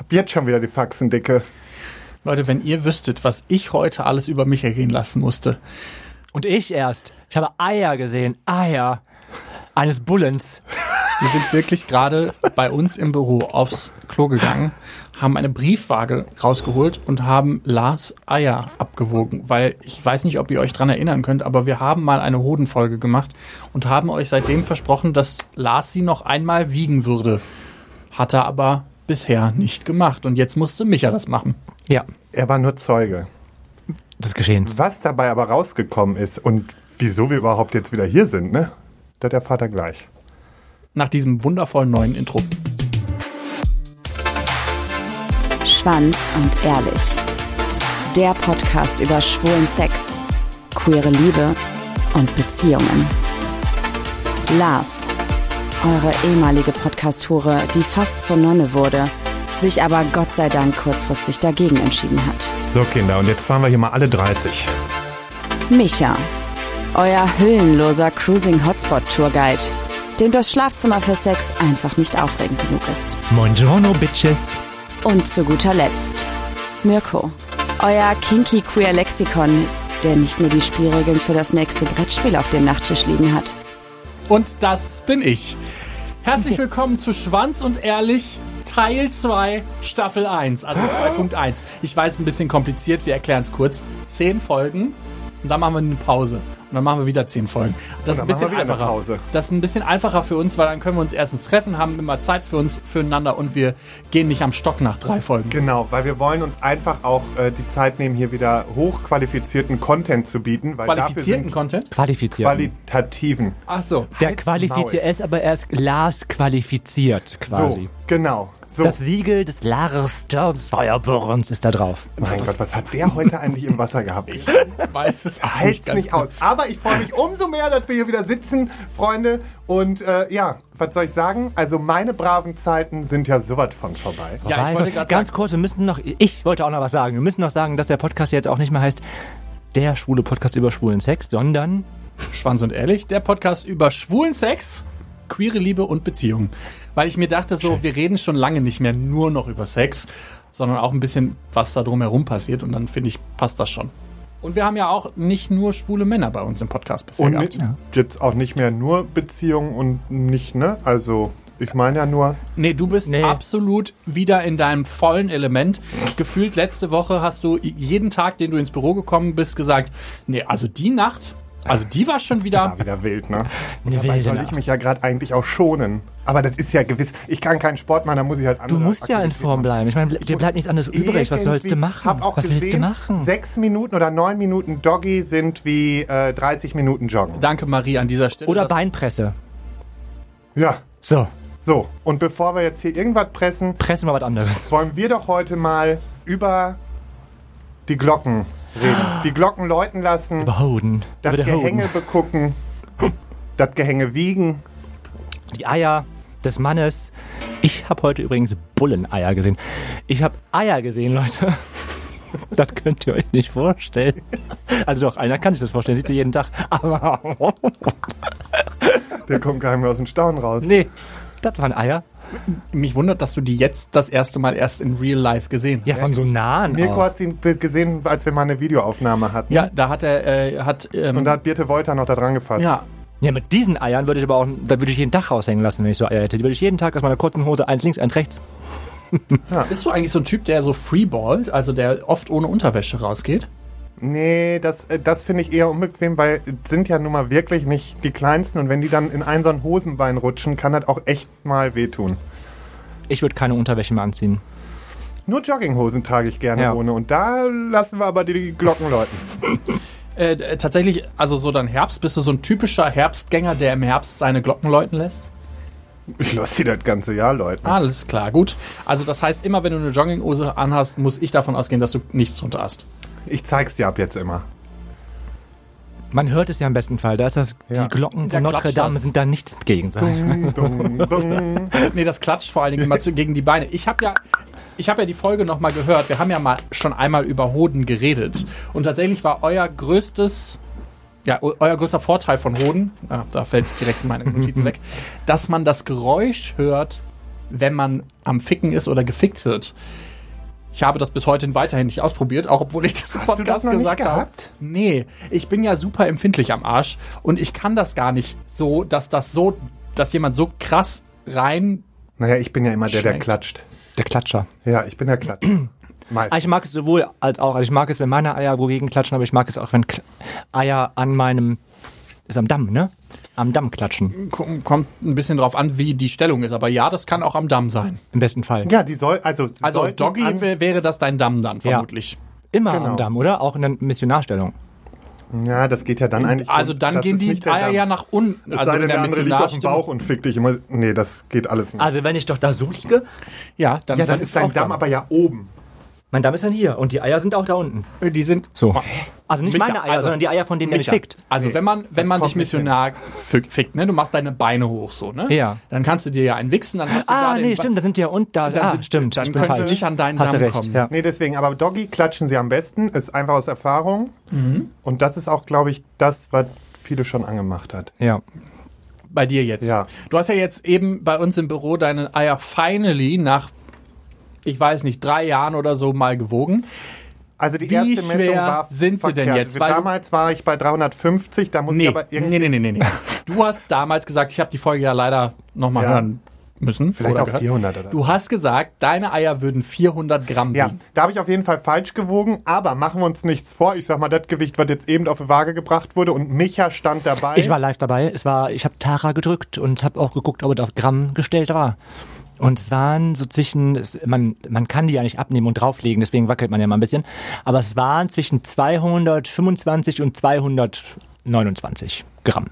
[0.00, 1.42] Hab jetzt schon wieder die Faxen dicke.
[2.24, 5.58] Leute, wenn ihr wüsstet, was ich heute alles über mich ergehen lassen musste.
[6.32, 7.12] Und ich erst.
[7.28, 8.38] Ich habe Eier gesehen.
[8.46, 9.02] Eier.
[9.74, 10.62] Eines Bullens.
[11.20, 14.72] Wir sind wirklich gerade bei uns im Büro aufs Klo gegangen,
[15.20, 20.60] haben eine Briefwaage rausgeholt und haben Lars Eier abgewogen, weil ich weiß nicht, ob ihr
[20.60, 23.32] euch dran erinnern könnt, aber wir haben mal eine Hodenfolge gemacht
[23.74, 27.42] und haben euch seitdem versprochen, dass Lars sie noch einmal wiegen würde.
[28.12, 31.56] Hat er aber bisher nicht gemacht und jetzt musste Micha das machen.
[31.88, 33.26] Ja, Er war nur Zeuge.
[34.20, 34.78] des Geschehens.
[34.78, 38.70] Was dabei aber rausgekommen ist und wieso wir überhaupt jetzt wieder hier sind, ne?
[39.18, 40.06] Das erfahrt er gleich.
[40.94, 42.40] Nach diesem wundervollen neuen Intro.
[45.64, 47.16] Schwanz und Ehrlich.
[48.14, 49.92] Der Podcast über schwulen Sex,
[50.72, 51.54] queere Liebe
[52.14, 53.06] und Beziehungen.
[54.56, 55.00] Lars,
[55.84, 59.04] eure ehemalige Podcast-Hure, die fast zur Nonne wurde,
[59.60, 62.36] sich aber Gott sei Dank kurzfristig dagegen entschieden hat.
[62.70, 64.68] So, Kinder, und jetzt fahren wir hier mal alle 30.
[65.70, 66.16] Micha,
[66.94, 69.62] euer hüllenloser Cruising Hotspot Tourguide,
[70.18, 73.16] dem das Schlafzimmer für Sex einfach nicht aufregend genug ist.
[73.30, 74.48] Buongiorno, Bitches.
[75.04, 76.26] Und zu guter Letzt
[76.82, 77.30] Mirko,
[77.80, 79.66] euer kinky queer Lexikon,
[80.02, 83.54] der nicht nur die Spielregeln für das nächste Brettspiel auf dem Nachttisch liegen hat.
[84.30, 85.56] Und das bin ich.
[86.22, 91.62] Herzlich willkommen zu Schwanz und Ehrlich Teil 2 Staffel 1, also 2.1.
[91.82, 93.82] Ich weiß, ein bisschen kompliziert, wir erklären es kurz.
[94.06, 94.94] Zehn Folgen
[95.42, 96.40] und dann machen wir eine Pause.
[96.70, 97.74] Und dann machen wir wieder zehn Folgen.
[98.04, 98.86] Das ist ein bisschen einfacher.
[98.86, 99.18] Pause.
[99.32, 101.98] Das ist ein bisschen einfacher für uns, weil dann können wir uns erstens treffen, haben
[101.98, 103.74] immer Zeit für uns, füreinander und wir
[104.12, 105.50] gehen nicht am Stock nach drei Folgen.
[105.50, 110.28] Genau, weil wir wollen uns einfach auch äh, die Zeit nehmen, hier wieder hochqualifizierten Content
[110.28, 111.90] zu bieten, weil dafür Qualifizierten sind Content?
[111.90, 112.48] Qualifiziert.
[112.48, 113.54] qualitativen.
[113.66, 114.06] Ach so.
[114.20, 117.82] Der qualifiziert, er ist aber erst Lars qualifiziert quasi.
[117.82, 118.50] So, genau.
[118.72, 118.84] So.
[118.84, 122.06] Das Siegel des Lars Stearns Feuerbohrens ist da drauf.
[122.20, 124.30] mein Gott, was hat der heute eigentlich im Wasser gehabt?
[124.30, 124.46] Ich
[124.92, 126.20] Weiß es halt's ganz nicht gut.
[126.22, 126.28] aus.
[126.38, 129.40] Aber ich freue mich umso mehr, dass wir hier wieder sitzen, Freunde.
[129.66, 131.50] Und äh, ja, was soll ich sagen?
[131.56, 134.38] Also meine braven Zeiten sind ja sowas von vorbei.
[134.46, 136.92] Ja, ich wollte gerade Ganz sagen- kurz, wir müssen noch, ich wollte auch noch was
[136.92, 137.14] sagen.
[137.16, 139.00] Wir müssen noch sagen, dass der Podcast jetzt auch nicht mehr heißt
[139.74, 141.84] der schwule Podcast über schwulen Sex, sondern
[142.32, 144.84] Schwanz und Ehrlich, der Podcast über schwulen Sex,
[145.28, 146.50] queere Liebe und Beziehungen.
[146.94, 150.06] Weil ich mir dachte so, wir reden schon lange nicht mehr nur noch über Sex,
[150.52, 153.90] sondern auch ein bisschen, was da drumherum passiert und dann finde ich, passt das schon.
[154.42, 157.32] Und wir haben ja auch nicht nur schwule Männer bei uns im Podcast bisher Und
[157.32, 157.58] gehabt.
[157.58, 157.64] nicht,
[157.94, 160.78] jetzt auch nicht mehr nur Beziehungen und nicht, ne?
[160.84, 163.22] Also, ich meine ja nur, Nee, du bist Nee.
[163.22, 165.82] absolut wieder in deinem vollen Element.
[166.16, 169.92] Gefühlt letzte Woche hast du jeden Tag, den du ins Büro gekommen bist, gesagt,
[170.26, 171.34] nee, also die Nacht,
[171.64, 173.44] also die war schon wieder ja, wieder wild, ne?
[173.84, 176.00] Und dabei soll ich mich ja gerade eigentlich auch schonen.
[176.30, 177.12] Aber das ist ja gewiss.
[177.26, 179.62] Ich kann keinen Sport machen, da muss ich halt du andere musst ja in Form
[179.62, 179.88] bleiben.
[179.88, 181.28] Ich meine, dir bleibt nichts anderes übrig.
[181.32, 182.04] Was sollst du machen?
[182.04, 183.18] Hab auch was gesehen, willst du machen?
[183.18, 187.40] Sechs Minuten oder neun Minuten Doggy sind wie äh, 30 Minuten Joggen.
[187.40, 188.48] Danke, Marie, an dieser Stelle.
[188.48, 189.32] Oder Beinpresse.
[190.54, 191.26] Ja, So,
[191.58, 191.88] so.
[192.04, 194.70] Und bevor wir jetzt hier irgendwas pressen, pressen wir was anderes.
[194.70, 196.76] wollen wir doch heute mal über
[197.88, 198.46] die Glocken
[198.80, 198.96] reden.
[199.24, 201.02] Die Glocken läuten lassen, Über Hoden.
[201.22, 201.92] das Gehänge Hoden.
[201.92, 202.54] begucken,
[203.56, 204.62] das Gehänge wiegen.
[205.58, 206.04] Die Eier
[206.44, 207.12] des Mannes.
[207.62, 209.56] Ich habe heute übrigens Bulleneier gesehen.
[210.06, 211.52] Ich habe Eier gesehen, Leute.
[212.54, 214.22] Das könnt ihr euch nicht vorstellen.
[214.86, 215.96] Also doch, einer kann sich das vorstellen.
[215.96, 216.46] Sieht sie jeden Tag.
[216.70, 217.20] Aber
[219.28, 220.62] Der kommt gar nicht mehr aus dem Staunen raus.
[220.64, 220.86] nee,
[221.42, 222.04] das waren Eier.
[222.70, 225.88] Mich wundert, dass du die jetzt das erste Mal erst in Real Life gesehen hast.
[225.88, 226.74] Ja, von so nahen.
[226.74, 227.06] Mirko auch.
[227.06, 229.52] hat sie gesehen, als wir mal eine Videoaufnahme hatten.
[229.52, 232.34] Ja, da hat er, äh, hat, ähm, Und da hat Birte Wolter noch da dran
[232.34, 232.62] gefasst.
[232.62, 232.84] ja,
[233.20, 235.84] Ja, mit diesen Eiern würde ich aber auch, da würde ich jeden Tag raushängen lassen,
[235.84, 236.38] wenn ich so Eier hätte.
[236.38, 238.40] Die würde ich jeden Tag aus meiner kurzen Hose eins links, eins rechts.
[239.68, 243.48] bist du eigentlich so ein Typ, der so freeballt, also der oft ohne Unterwäsche rausgeht?
[244.00, 247.66] Nee, das, äh, das finde ich eher unbequem, weil es sind ja nun mal wirklich
[247.66, 250.88] nicht die kleinsten und wenn die dann in ein so ein Hosenbein rutschen, kann das
[250.88, 252.16] auch echt mal wehtun.
[253.08, 254.40] Ich würde keine Unterwäsche mehr anziehen.
[255.26, 256.72] Nur Jogginghosen trage ich gerne Ja.
[256.72, 259.16] ohne und da lassen wir aber die Glocken läuten.
[260.20, 264.18] Äh, tatsächlich, also so dann Herbst, bist du so ein typischer Herbstgänger, der im Herbst
[264.18, 265.26] seine Glocken läuten lässt?
[266.18, 267.64] Ich lasse sie das ganze Jahr läuten.
[267.66, 268.54] Alles klar, gut.
[268.84, 272.00] Also das heißt, immer wenn du eine Jogginghose anhast, muss ich davon ausgehen, dass du
[272.12, 272.84] nichts drunter hast.
[273.26, 274.42] Ich zeig's dir ab jetzt immer.
[276.12, 277.16] Man hört es ja im besten Fall.
[277.16, 277.84] Da ist das, Ja.
[277.84, 279.02] die Glocken Da von Notre klatscht Dame das.
[279.04, 279.90] sind da nichts gegen.
[279.92, 281.70] Dung, dung, dung.
[281.94, 283.66] Nee, das klatscht vor allen Dingen immer zu, gegen die Beine.
[283.66, 284.14] Ich habe ja,
[284.80, 286.08] ich habe ja die Folge noch mal gehört.
[286.08, 290.58] Wir haben ja mal schon einmal über Hoden geredet und tatsächlich war euer größtes,
[291.26, 294.80] ja, eu- euer größter Vorteil von Hoden, ah, da fällt direkt meine Notizen weg,
[295.26, 297.00] dass man das Geräusch hört,
[297.50, 299.74] wenn man am Ficken ist oder gefickt wird.
[300.72, 303.72] Ich habe das bis heute weiterhin nicht ausprobiert, auch obwohl ich das im Podcast das
[303.76, 304.30] gesagt habe.
[304.60, 308.84] Nee, ich bin ja super empfindlich am Arsch und ich kann das gar nicht so,
[308.84, 309.56] dass das so,
[309.96, 311.82] dass jemand so krass rein.
[312.18, 313.24] Naja, ich bin ja immer der, der Schmeckt.
[313.24, 313.64] klatscht.
[314.00, 314.46] Der Klatscher.
[314.64, 315.50] Ja, ich bin der Klatscher.
[316.10, 316.32] Meistens.
[316.32, 317.54] Ah, Ich mag es sowohl als auch.
[317.54, 319.86] Also ich mag es, wenn meine Eier wogegen klatschen, aber ich mag es auch, wenn
[319.86, 320.00] Kl
[320.52, 321.58] Eier an meinem,
[322.26, 322.90] ist am Damm, ne?
[323.36, 324.30] Am Damm klatschen.
[324.30, 327.34] Kom- Kommt ein bisschen drauf an, wie die Stellung ist, aber ja, das kann auch
[327.34, 327.98] am Damm sein.
[328.12, 328.64] Im besten Fall.
[328.72, 331.72] ja, die soll, also, Also Doggy wäre das dein Damm dann Ja.
[331.72, 332.16] vermutlich.
[332.52, 332.86] Immer Genau.
[332.92, 333.42] am Damm, oder?
[333.42, 334.54] Auch in der Missionarstellung.
[335.44, 336.50] Ja, das geht ja dann eigentlich.
[336.50, 338.50] Also dann gehen die Eier ja nach unten.
[338.50, 339.60] Es Also sei denn, der der andere liegt auf dem.
[339.60, 340.56] Bauch und fickt dich immer.
[340.68, 341.82] Nee, das geht alles nicht.
[341.82, 343.04] Also wenn ich doch da so liege,
[343.56, 344.72] Ja, dann, ja, dann ist dein Damm Damm.
[344.72, 345.48] aber ja oben.
[346.12, 347.84] Mein Damm ist dann hier und die Eier sind auch da unten.
[348.02, 348.74] die sind So.
[349.28, 351.16] Also nicht Micha, meine Eier, also- sondern die Eier, von denen der mich fickt.
[351.28, 352.92] Also Nee, wenn man, wenn das man dich missionar
[353.28, 355.26] fick- fickt, ne, du machst deine Beine hoch so, ne?
[355.32, 355.56] Ja.
[355.70, 357.78] Dann kannst du dir ja einen wichsen, dann hast du da Ah, den nee, stimmt,
[357.78, 358.50] da sind die ja und da.
[358.50, 359.64] Dann ah, sind- stimmt, dann falsch.
[359.66, 360.72] sie nicht an deinen Hast du Damm recht, kommen.
[360.72, 360.88] Ja.
[360.90, 364.10] Nee, deswegen, aber Doggy klatschen sie am besten, ist einfach aus Erfahrung.
[364.32, 364.70] Mhm.
[364.82, 366.46] Und das ist auch, glaube ich, das, was
[366.80, 367.92] viele schon angemacht hat.
[367.98, 368.20] ja.
[369.12, 369.68] bei dir jetzt.
[369.68, 369.88] Ja.
[370.08, 373.50] Du hast ja jetzt eben bei uns im Büro deine Eier finally nach,
[374.44, 376.64] ich weiß nicht, drei Jahren oder so mal gewogen.
[377.38, 379.36] Also die Wie erste Messung schwer war sind sie denn verkehrt.
[379.46, 379.60] jetzt?
[379.60, 382.58] Weil du- Damals war ich bei 350, da muss Nee, ich aber irgendwie nee, nee,
[382.58, 382.80] nee, nee.
[383.26, 385.90] Du hast damals gesagt, ich habe die Folge ja leider nochmal Ja.
[385.90, 386.20] hören
[386.58, 386.92] müssen.
[386.92, 387.40] Vielleicht auch gehört.
[387.40, 390.80] 400 oder Du hast gesagt, deine Eier würden 400 Gramm Ja, wiegen.
[390.92, 393.74] da habe ich auf jeden Fall falsch gewogen, aber machen wir uns nichts vor.
[393.76, 396.70] Ich sag mal, das Gewicht, was jetzt eben auf die Waage gebracht wurde und Micha
[396.70, 397.38] stand dabei.
[397.38, 398.10] Ich war live dabei.
[398.12, 401.48] Es war, ich habe Tara gedrückt und habe auch geguckt, ob es auf Gramm gestellt
[401.48, 401.78] war.
[402.40, 406.26] Und es waren so zwischen, man, man kann die ja nicht abnehmen und drauflegen, deswegen
[406.26, 407.04] wackelt man ja mal ein bisschen.
[407.44, 412.46] Aber es waren zwischen 225 und 229 Gramm.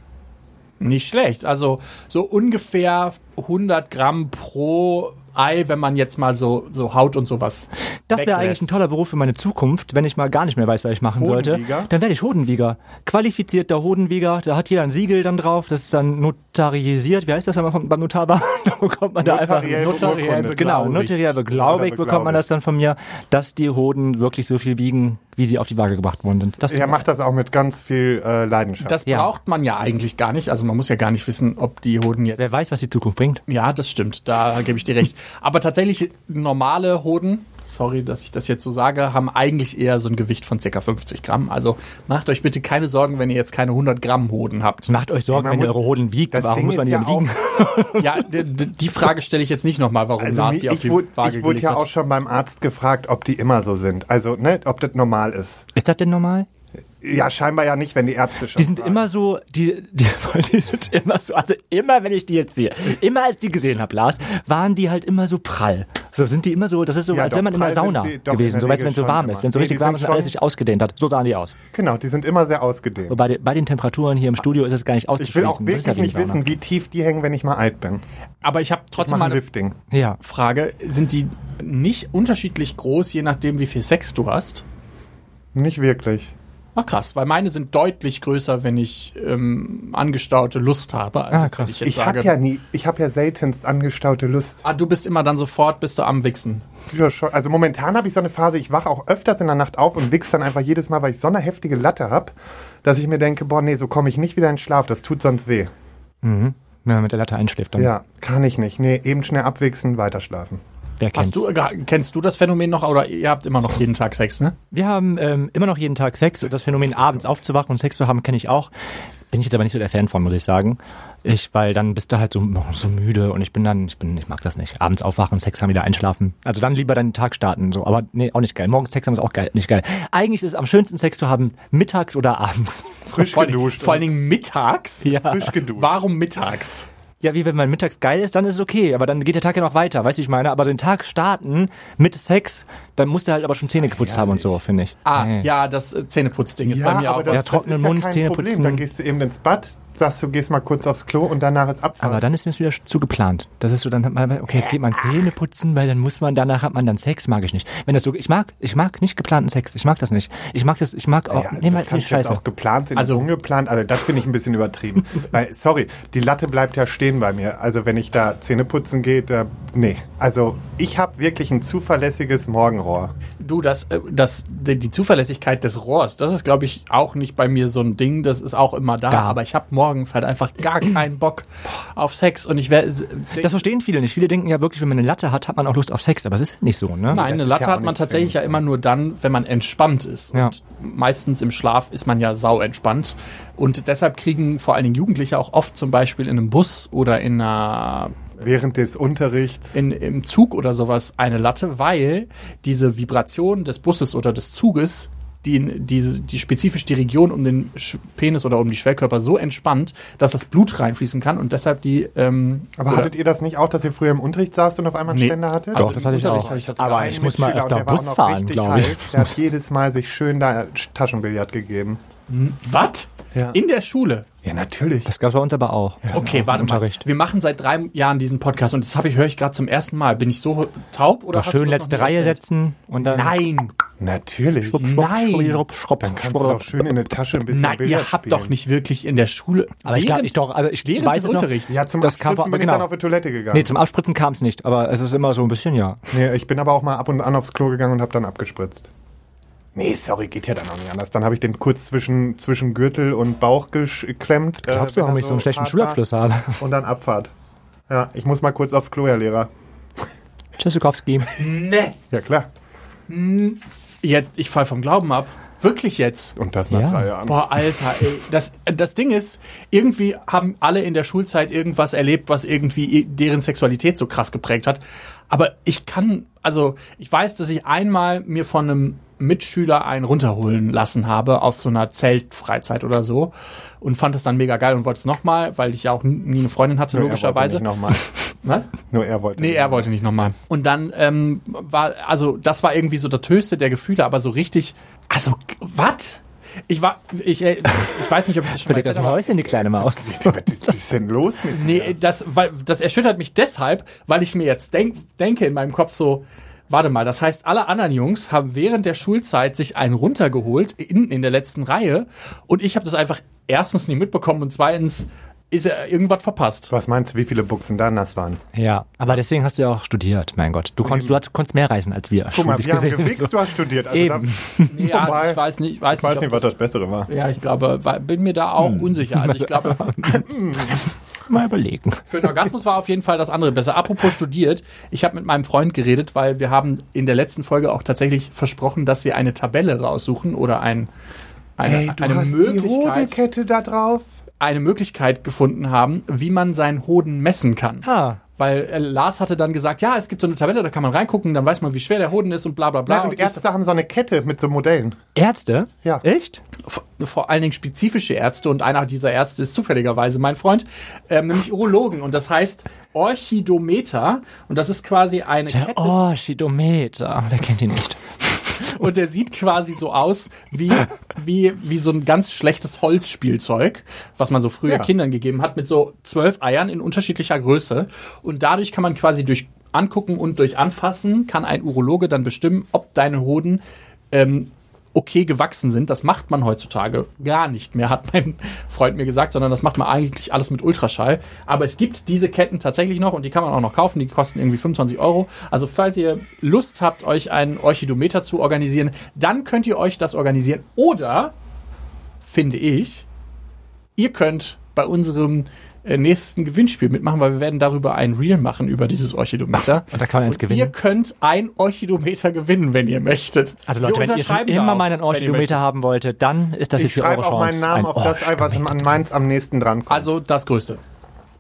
[0.79, 1.47] Nicht schlecht.
[1.47, 7.27] Also so ungefähr 100 Gramm pro Ei, wenn man jetzt mal so, so Haut und
[7.29, 7.71] sowas.
[8.09, 10.67] Das wäre eigentlich ein toller Beruf für meine Zukunft, wenn ich mal gar nicht mehr
[10.67, 11.61] weiß, was ich machen sollte.
[11.89, 12.77] Dann werde ich Hodenwieger.
[13.07, 17.27] Qualifizierter Hodenwieger, da hat jeder ein Siegel dann drauf, das ist dann notarisiert.
[17.29, 18.43] Wie heißt das, wenn man vom- beim Notar war?
[18.65, 20.55] da bekommt man da einfach Notariell.
[20.57, 22.97] Genau, notariell beglaubigt bekommt man das dann von mir,
[23.31, 26.63] dass die Hoden wirklich so viel wiegen, wie sie auf die Waage gebracht worden sind.
[26.63, 28.91] Das er macht das auch mit ganz viel äh, Leidenschaft.
[28.91, 29.23] Das Ja.
[29.23, 30.51] braucht man ja eigentlich gar nicht.
[30.51, 32.39] Also man muss ja gar nicht wissen, ob die Hoden jetzt.
[32.39, 33.41] wer weiß, was die Zukunft bringt.
[33.47, 34.27] Ja, das stimmt.
[34.29, 35.17] Da gebe ich dir recht.
[35.41, 40.09] Aber tatsächlich normale Hoden, sorry, dass ich das jetzt so sage, haben eigentlich eher so
[40.09, 40.81] ein Gewicht von ca.
[40.81, 41.51] 50 Gramm.
[41.51, 41.77] Also
[42.07, 44.89] macht euch bitte keine Sorgen, wenn ihr jetzt keine 100 Gramm Hoden habt.
[44.89, 46.35] Macht euch Sorgen, wenn ihr eure Hoden wiegt.
[46.35, 47.31] das Warum Ding muss man ist die ja wiegen?
[47.95, 50.81] auch, Ja, die Frage stelle ich jetzt nicht nochmal, warum also Lars die auf ich
[50.83, 51.77] die wurde, Waage ich wurde ja hat.
[51.77, 54.11] auch schon beim Arzt gefragt, ob die immer so sind.
[54.11, 55.67] Also, ne, ob das normal ist.
[55.75, 56.47] Ist das denn normal?
[57.01, 58.91] Ja, scheinbar ja nicht, wenn die Ärzte schon Die sind fragen.
[58.91, 60.05] immer so, die, die,
[60.53, 63.51] die sind immer so, also immer, wenn ich die jetzt sehe, immer als ich die
[63.53, 65.87] gesehen habe, Lars, waren die halt immer so prall.
[66.19, 67.75] So sind die immer so, das ist so, Ja, als doch, wäre man in der
[67.75, 69.33] Sauna sie doch gewesen, der so weißt du, wenn es so warm immer.
[69.33, 70.95] ist, wenn es so Nee, richtig warm ist und alles sich ausgedehnt hat.
[70.97, 71.57] So sahen die aus.
[71.73, 73.11] Genau, die sind immer sehr ausgedehnt.
[73.11, 75.47] Wobei bei den Temperaturen hier im Studio ist es gar nicht Ich will auszuschließen.
[75.47, 76.25] auch ja wirklich wie nicht Sauna.
[76.27, 78.01] wissen, wie tief die hängen, wenn ich mal alt bin.
[78.43, 79.75] Aber ich habe Ich trotzdem mache mal ein eine Lifting.
[79.93, 80.19] Ja.
[80.21, 80.75] Frage.
[80.89, 81.29] Sind die
[81.63, 84.65] nicht unterschiedlich groß, je nachdem, wie viel Sex du hast?
[85.55, 86.35] Nicht wirklich.
[86.81, 91.25] Ach krass, weil meine sind deutlich größer, wenn ich ähm, angestaute Lust habe.
[91.25, 91.71] Also, Ah, krass.
[91.71, 94.61] Ich, Ich habe ja nie, ich habe ja seltenst angestaute Lust.
[94.63, 96.63] Ah, du bist immer dann sofort, bist du am Wichsen.
[96.93, 97.31] Ja, schon.
[97.33, 99.97] Also momentan habe ich so eine Phase, ich wache auch öfters in der Nacht auf
[99.97, 102.31] und wichs dann einfach jedes Mal, weil ich so eine heftige Latte habe,
[102.85, 105.21] dass ich mir denke, boah, nee, so komme ich nicht wieder in Schlaf, das tut
[105.21, 105.67] sonst weh.
[106.21, 106.55] Mhm.
[106.85, 107.83] Wenn man mit der Latte einschläft, dann.
[107.83, 108.79] Ja, kann ich nicht.
[108.79, 110.61] Nee, eben schnell abwichsen, weiter schlafen.
[111.01, 111.29] Wer kennt's?
[111.29, 114.15] Hast du, äh, kennst du das Phänomen noch oder ihr habt immer noch jeden Tag
[114.15, 114.57] Sex, ne?
[114.71, 116.41] Wir haben ähm, immer noch jeden Tag Sex.
[116.49, 118.71] Das Phänomen, abends aufzuwachen und Sex zu haben, kenne ich auch.
[119.31, 120.79] Bin ich jetzt aber nicht so der Fan von, muss ich sagen.
[121.23, 124.17] Ich, weil dann bist du halt so, so müde und ich bin dann, ich bin,
[124.17, 124.81] ich mag das nicht.
[124.81, 126.33] Abends aufwachen, Sex haben, wieder einschlafen.
[126.45, 127.85] Also dann lieber deinen Tag starten, so.
[127.87, 128.69] Aber nee, auch nicht geil.
[128.69, 129.83] Morgens Sex haben ist auch geil, nicht geil.
[130.13, 132.87] Eigentlich ist es am schönsten Sex zu haben, mittags oder abends.
[133.05, 133.83] Frisch Vor, geduscht.
[133.83, 135.05] vor allen Dingen mittags.
[135.05, 135.21] Ja.
[135.21, 135.83] frisch geduscht.
[135.83, 136.87] Warum mittags?
[137.21, 138.95] Ja, wie wenn man mittags geil ist, dann ist es okay.
[138.95, 140.51] Aber dann geht der Tag ja noch weiter, weißt du, ich meine?
[140.53, 142.67] Aber den Tag starten mit Sex,
[142.99, 144.97] dann musst du halt aber schon Zähne geputzt haben und so, finde ich.
[145.05, 145.41] Ah, Nee.
[145.43, 147.89] ja, das äh, Zähneputzding ist ja, bei mir aber auch das, Ja, trockenen ist ja
[147.89, 148.47] Mund, kein Zähne Problem.
[148.47, 148.65] putzen.
[148.65, 151.69] Dann gehst du eben ins Bad, sagst du, gehst mal kurz aufs Klo und danach
[151.69, 152.11] ist Abfahrt.
[152.11, 153.49] Aber dann ist mir das wieder zu geplant.
[153.59, 156.21] Das ist so, dann hat man, okay, jetzt geht man Zähne putzen, weil dann muss
[156.21, 157.67] man, danach hat man dann Sex, mag ich nicht.
[157.87, 159.75] Wenn das so, ich mag, ich mag nicht geplanten Sex.
[159.75, 160.31] Ich mag das nicht.
[160.53, 162.33] Ich mag das, ich mag auch, ja, also nee, das kann scheiße.
[162.33, 165.05] auch geplant sein, Also- also ungeplant, aber das finde ich ein bisschen übertrieben.
[165.31, 167.61] Weil, sorry, die Latte bleibt ja stehen bei mir.
[167.61, 169.97] Also wenn ich da Zähne putzen gehe, da, nee.
[170.19, 172.49] Also ich habe wirklich ein zuverlässiges
[172.89, 173.15] Wasserrohr.
[173.39, 177.49] Du, das, äh, das, die, Zuverlässigkeit des Rohrs, das ist, glaube ich, auch nicht bei
[177.49, 178.23] mir so ein Ding.
[178.23, 179.11] Das ist auch immer da.
[179.11, 179.25] Gar.
[179.25, 181.45] Aber ich habe morgens halt einfach gar keinen Bock
[181.95, 182.47] auf Sex.
[182.47, 182.93] Und ich werde.
[183.43, 184.13] Das verstehen viele nicht.
[184.13, 186.27] Viele denken ja wirklich, wenn man eine Latte hat, hat man auch Lust auf Sex.
[186.27, 187.15] Aber es ist nicht so, ne?
[187.15, 190.35] Nein, eine Latte ja hat man tatsächlich ja immer nur dann, wenn man entspannt ist.
[190.35, 190.47] Ja.
[190.47, 193.15] Und meistens im Schlaf ist man ja sau entspannt.
[193.57, 197.21] Und deshalb kriegen vor allen Dingen Jugendliche auch oft zum Beispiel in einem Bus oder
[197.21, 199.75] in einer Während des Unterrichts.
[199.75, 202.29] in, im Zug oder sowas eine Latte, weil
[202.65, 205.11] diese Vibration des Busses oder des Zuges
[205.47, 207.71] die, die, die spezifisch die Region um den
[208.17, 212.09] Penis oder um die Schwellkörper so entspannt, dass das Blut reinfließen kann und deshalb die.
[212.17, 214.97] Ähm, aber hattet ihr das nicht auch, dass ihr früher im Unterricht saßt und auf
[214.97, 215.27] einmal einen Nee.
[215.29, 215.77] Ständer hattet?
[215.77, 216.45] Also Doch, das hatte ich auch.
[216.51, 218.89] hatte ich das Aber ich muss mal öfter Bus fahren, richtig glaube ich.
[218.89, 218.99] heiß.
[219.13, 221.99] Der hat jedes Mal sich schön da Taschenbillard gegeben.
[222.71, 223.09] Was?
[223.35, 223.51] Ja.
[223.53, 224.25] In der Schule?
[224.49, 225.05] Ja, natürlich.
[225.05, 225.99] Das gab es bei uns aber auch.
[226.15, 226.73] Okay, warte mal.
[226.73, 227.07] Unterricht.
[227.07, 229.69] Wir machen seit drei Jahren diesen Podcast und das habe ich höre ich gerade zum
[229.69, 230.17] ersten Mal.
[230.17, 232.39] Bin ich so taub oder hast du schön letzte Reihe erzählt?
[232.43, 233.19] setzen und dann.
[233.19, 233.57] Nein,
[234.01, 234.69] Natürlich.
[234.69, 235.29] Schrupp, schrupp, Nein.
[235.31, 237.91] schrupp, schrupp, schrupp, Dann kannst du doch schön in eine Tasche ein bisschen nein, Billard
[237.91, 238.39] ihr habt spielen.
[238.41, 239.67] doch nicht wirklich in der Schule.
[239.83, 241.43] Aber ich glaube, während- ich doch, also ich während weiß des es noch.
[241.43, 241.75] Unterrichts.
[241.75, 242.73] Ja, zum Das kam Abspritzen bin genau.
[242.75, 243.57] ich dann auf die Toilette gegangen.
[243.59, 245.97] Nee, zum Abspritzen kam es nicht, aber es ist immer so ein bisschen, ja.
[246.13, 248.25] Nee, ich bin aber auch mal ab und an aufs Klo gegangen und habe dann
[248.25, 248.89] abgespritzt.
[249.79, 251.11] Nee, sorry, geht ja dann auch nicht anders.
[251.13, 254.67] Dann habe ich den kurz zwischen, zwischen Gürtel und Bauch geklemmt.
[254.69, 256.35] äh, Glaubst du, wenn warum ich so einen schlechten Schulabschluss habe?
[256.61, 257.31] Und dann Abfahrt.
[257.89, 259.49] Ja, ich muss mal kurz aufs Klo, Herr Lehrer.
[260.59, 261.21] Tschüssikowski.
[261.41, 261.93] Nee.
[262.11, 262.51] Ja, klar.
[264.03, 265.27] Jetzt, ich fall vom Glauben ab.
[265.61, 266.37] Wirklich jetzt.
[266.37, 266.91] Und das nach Ja.
[266.91, 267.27] drei Jahren.
[267.27, 268.21] Boah, Alter, ey.
[268.31, 273.41] Das, das Ding ist, irgendwie haben alle in der Schulzeit irgendwas erlebt, was irgendwie deren
[273.41, 274.81] Sexualität so krass geprägt hat.
[275.29, 280.71] Aber ich kann, also ich weiß, dass ich einmal mir von einem Mitschüler einen runterholen
[280.71, 283.33] lassen habe auf so einer Zeltfreizeit oder so
[283.81, 286.41] und fand das dann mega geil und wollte es nochmal, weil ich ja auch nie
[286.41, 287.55] eine Freundin hatte, Nur er logischerweise.
[287.55, 287.73] wollte nicht
[288.45, 288.65] nochmal.
[288.91, 290.33] Nur er wollte Nee, nicht er noch wollte nicht nochmal.
[290.49, 294.31] Und dann ähm, war, also das war irgendwie so das höchste der Gefühle, aber so
[294.31, 294.75] richtig,
[295.09, 296.21] also was?
[296.67, 297.63] Ich war, ich, äh,
[298.03, 298.99] ich weiß nicht, ob ich das schon mal das.
[298.99, 300.25] Häuschen, die kleine Maus.
[300.25, 301.65] Was ist denn los mit dir?
[301.67, 305.73] Nee, das, weil, das erschüttert mich deshalb, weil ich mir jetzt denk, denke in meinem
[305.73, 306.25] Kopf so,
[306.69, 311.11] warte mal, das heißt, alle anderen Jungs haben während der Schulzeit sich einen runtergeholt, in,
[311.11, 312.07] in der letzten Reihe,
[312.47, 315.07] und ich habe das einfach erstens nie mitbekommen und zweitens
[315.51, 316.73] ist er irgendwas verpasst.
[316.73, 318.37] Was meinst du, wie viele Buchsen da nass waren?
[318.55, 320.73] Ja, aber deswegen hast du ja auch studiert, mein Gott.
[320.77, 322.29] Du konntest, du hast, konntest mehr reisen als wir.
[322.35, 322.99] Guck mal, wir haben gesehen.
[322.99, 323.87] gewichst, du hast studiert.
[323.87, 324.35] Also Eben.
[324.77, 327.11] Ja, Wobei, ich weiß nicht, weiß ich weiß ob nicht, was das Bessere war.
[327.11, 329.23] Ja, ich glaube, bin mir da auch unsicher.
[329.23, 329.75] Also ich glaube,
[331.29, 331.91] Mal überlegen.
[332.05, 333.77] für den Orgasmus war auf jeden Fall das andere besser.
[333.77, 337.73] Apropos studiert, ich habe mit meinem Freund geredet, weil wir haben in der letzten Folge
[337.73, 340.89] auch tatsächlich versprochen, dass wir eine Tabelle raussuchen oder ein,
[341.57, 344.03] eine, Hey, du eine, hast die Möglichkeit, Hodenkette da drauf.
[344.39, 347.83] eine Möglichkeit gefunden haben, wie man seinen Hoden messen kann.
[347.87, 350.83] Ah, Weil äh, Lars hatte dann gesagt, ja, es gibt so eine Tabelle, da kann
[350.83, 352.97] man reingucken, dann weiß man, wie schwer der Hoden ist und bla bla bla.
[352.97, 354.95] Ja, und ich Ärzte haben so eine Kette mit so Modellen.
[355.15, 355.67] Ärzte?
[355.85, 355.99] Ja.
[356.05, 356.41] Echt?
[356.67, 360.65] vor- vor allen Dingen spezifische Ärzte und einer dieser Ärzte ist zufälligerweise mein Freund,
[361.11, 367.25] ähm, nämlich Urologen und das heißt Orchidometer und das ist quasi eine Der Kette Orchidometer.
[367.29, 367.97] Wer kennt ihn nicht?
[368.79, 370.73] Und der sieht quasi so aus wie,
[371.25, 373.85] wie, wie so ein ganz schlechtes Holzspielzeug,
[374.17, 374.85] was man so früher Ja.
[374.85, 377.89] Kindern gegeben hat, mit so zwölf Eiern in unterschiedlicher Größe
[378.23, 382.67] und dadurch kann man quasi durch Angucken und durch Anfassen kann ein Urologe dann bestimmen,
[382.73, 383.61] ob deine Hoden
[384.13, 384.51] ähm,
[384.99, 385.91] okay gewachsen sind.
[385.91, 388.35] Das macht man heutzutage gar nicht mehr, hat mein
[388.69, 391.21] Freund mir gesagt, sondern das macht man eigentlich alles mit Ultraschall.
[391.47, 394.01] Aber es gibt diese Ketten tatsächlich noch und die kann man auch noch kaufen.
[394.01, 395.29] Die kosten irgendwie 25 Euro.
[395.53, 400.17] Also falls ihr Lust habt, euch einen Orchidometer zu organisieren, dann könnt ihr euch das
[400.17, 400.65] organisieren.
[400.75, 401.33] Oder,
[402.27, 403.07] finde ich,
[403.95, 405.45] ihr könnt bei unserem
[405.97, 409.87] nächsten Gewinnspiel mitmachen, weil wir werden darüber ein Reel machen über dieses Orchidometer.
[409.91, 410.59] Und da kann man eins Und gewinnen?
[410.59, 413.57] Ihr könnt ein Orchidometer gewinnen, wenn ihr möchtet.
[413.67, 416.95] Also Leute, wenn ihr schon immer mal einen Orchidometer haben wolltet, dann ist das Ich
[416.95, 417.47] jetzt eure schreibe auch Chance.
[417.47, 419.91] meinen Namen Ein auf das Ei, was an meins am nächsten dran kommt.
[419.91, 420.79] Also das Größte.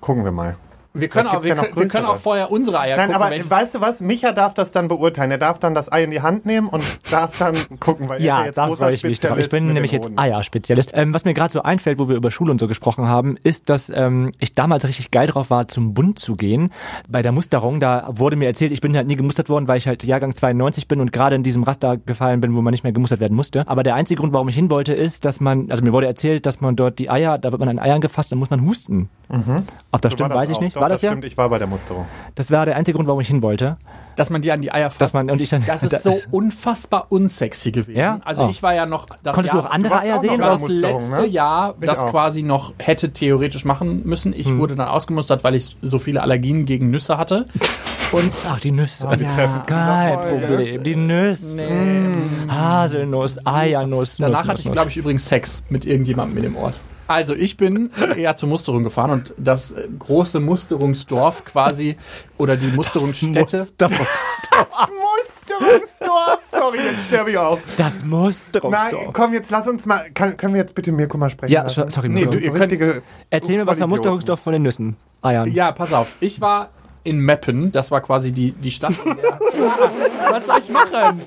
[0.00, 0.56] Gucken wir mal.
[0.94, 3.22] Wir können, auch, wir, ja noch können, wir können auch vorher unsere Eier Nein, gucken.
[3.22, 4.00] aber weißt du was?
[4.00, 5.30] Micha darf das dann beurteilen.
[5.30, 8.18] Er darf dann das Ei in die Hand nehmen und darf dann gucken, weil er
[8.18, 9.38] ist Ja, ja jetzt großer ich mich drauf.
[9.38, 10.10] Ich Spezialist bin nämlich jetzt.
[10.16, 10.90] Eier-Spezialist.
[10.94, 13.68] Ähm, was mir gerade so einfällt, wo wir über Schule und so gesprochen haben, ist,
[13.70, 16.72] dass ähm, ich damals richtig geil drauf war, zum Bund zu gehen.
[17.08, 19.86] Bei der Musterung, da wurde mir erzählt, ich bin halt nie gemustert worden, weil ich
[19.86, 22.92] halt Jahrgang 92 bin und gerade in diesem Raster gefallen bin, wo man nicht mehr
[22.92, 23.68] gemustert werden musste.
[23.68, 26.46] Aber der einzige Grund, warum ich hin wollte, ist, dass man, also mir wurde erzählt,
[26.46, 29.10] dass man dort die Eier, da wird man an Eiern gefasst, dann muss man husten.
[29.28, 29.66] Ob das Mhm.
[30.02, 30.60] So stimmt, das weiß ich auch.
[30.62, 30.77] nicht.
[30.78, 31.10] Doch, war das, ja?
[31.10, 32.06] stimmt, ich war bei der Musterung.
[32.34, 33.76] Das war der einzige Grund, warum ich hin wollte.
[34.16, 35.00] Dass man dir an die Eier fasst.
[35.00, 35.62] Dass man und ich dann.
[35.64, 37.96] das ist so unfassbar unsexy gewesen.
[37.98, 38.18] Ja?
[38.24, 38.48] Also Oh.
[38.48, 40.32] ich war ja noch das Konntest Jahr, du auch andere warst Eier auch sehen?
[40.32, 41.26] Ich war das letzte ne?
[41.26, 42.10] Jahr, Ich das auch.
[42.10, 44.32] quasi noch hätte theoretisch machen müssen.
[44.32, 44.58] Ich Hm.
[44.58, 47.46] wurde dann ausgemustert, weil ich so viele Allergien gegen Nüsse hatte.
[48.10, 49.06] Und Ach, die Nüsse.
[49.06, 50.18] treffen uns in Kein.
[50.20, 50.82] Problem.
[50.84, 51.64] Die Nüsse.
[51.64, 52.52] nee.
[52.52, 54.16] Haselnuss, Eiernuss.
[54.16, 56.80] danach Nuss, hatte ich, Nuss, glaube ich, übrigens Sex mit irgendjemandem in dem Ort.
[57.08, 61.96] Also ich bin ja zur Musterung gefahren und das äh, große Musterungsdorf quasi
[62.36, 63.66] oder die Musterungsstätte.
[63.78, 66.38] Das Musterungsdorf!
[66.50, 67.58] Sorry, jetzt sterbe ich auch.
[67.78, 69.12] Das Nein, Musterungsdorf.
[69.12, 70.10] komm, jetzt lass uns mal.
[70.12, 71.52] Kann, können wir jetzt bitte Mirko mal sprechen?
[71.52, 71.88] Ja, lassen?
[71.90, 72.32] sorry, Nee, Mirko.
[72.34, 73.88] du- So ihr könnt- Erzähl mir was vom.
[73.90, 74.96] Musterungsdorf von den Nüssen.
[75.22, 75.50] Eiern.
[75.50, 76.16] Ja, pass auf.
[76.20, 76.70] Ich war
[77.04, 77.72] in Meppen.
[77.72, 79.24] Das war quasi die, die Stadt, in der...
[79.24, 79.38] Ja,
[80.30, 81.22] was soll ich machen?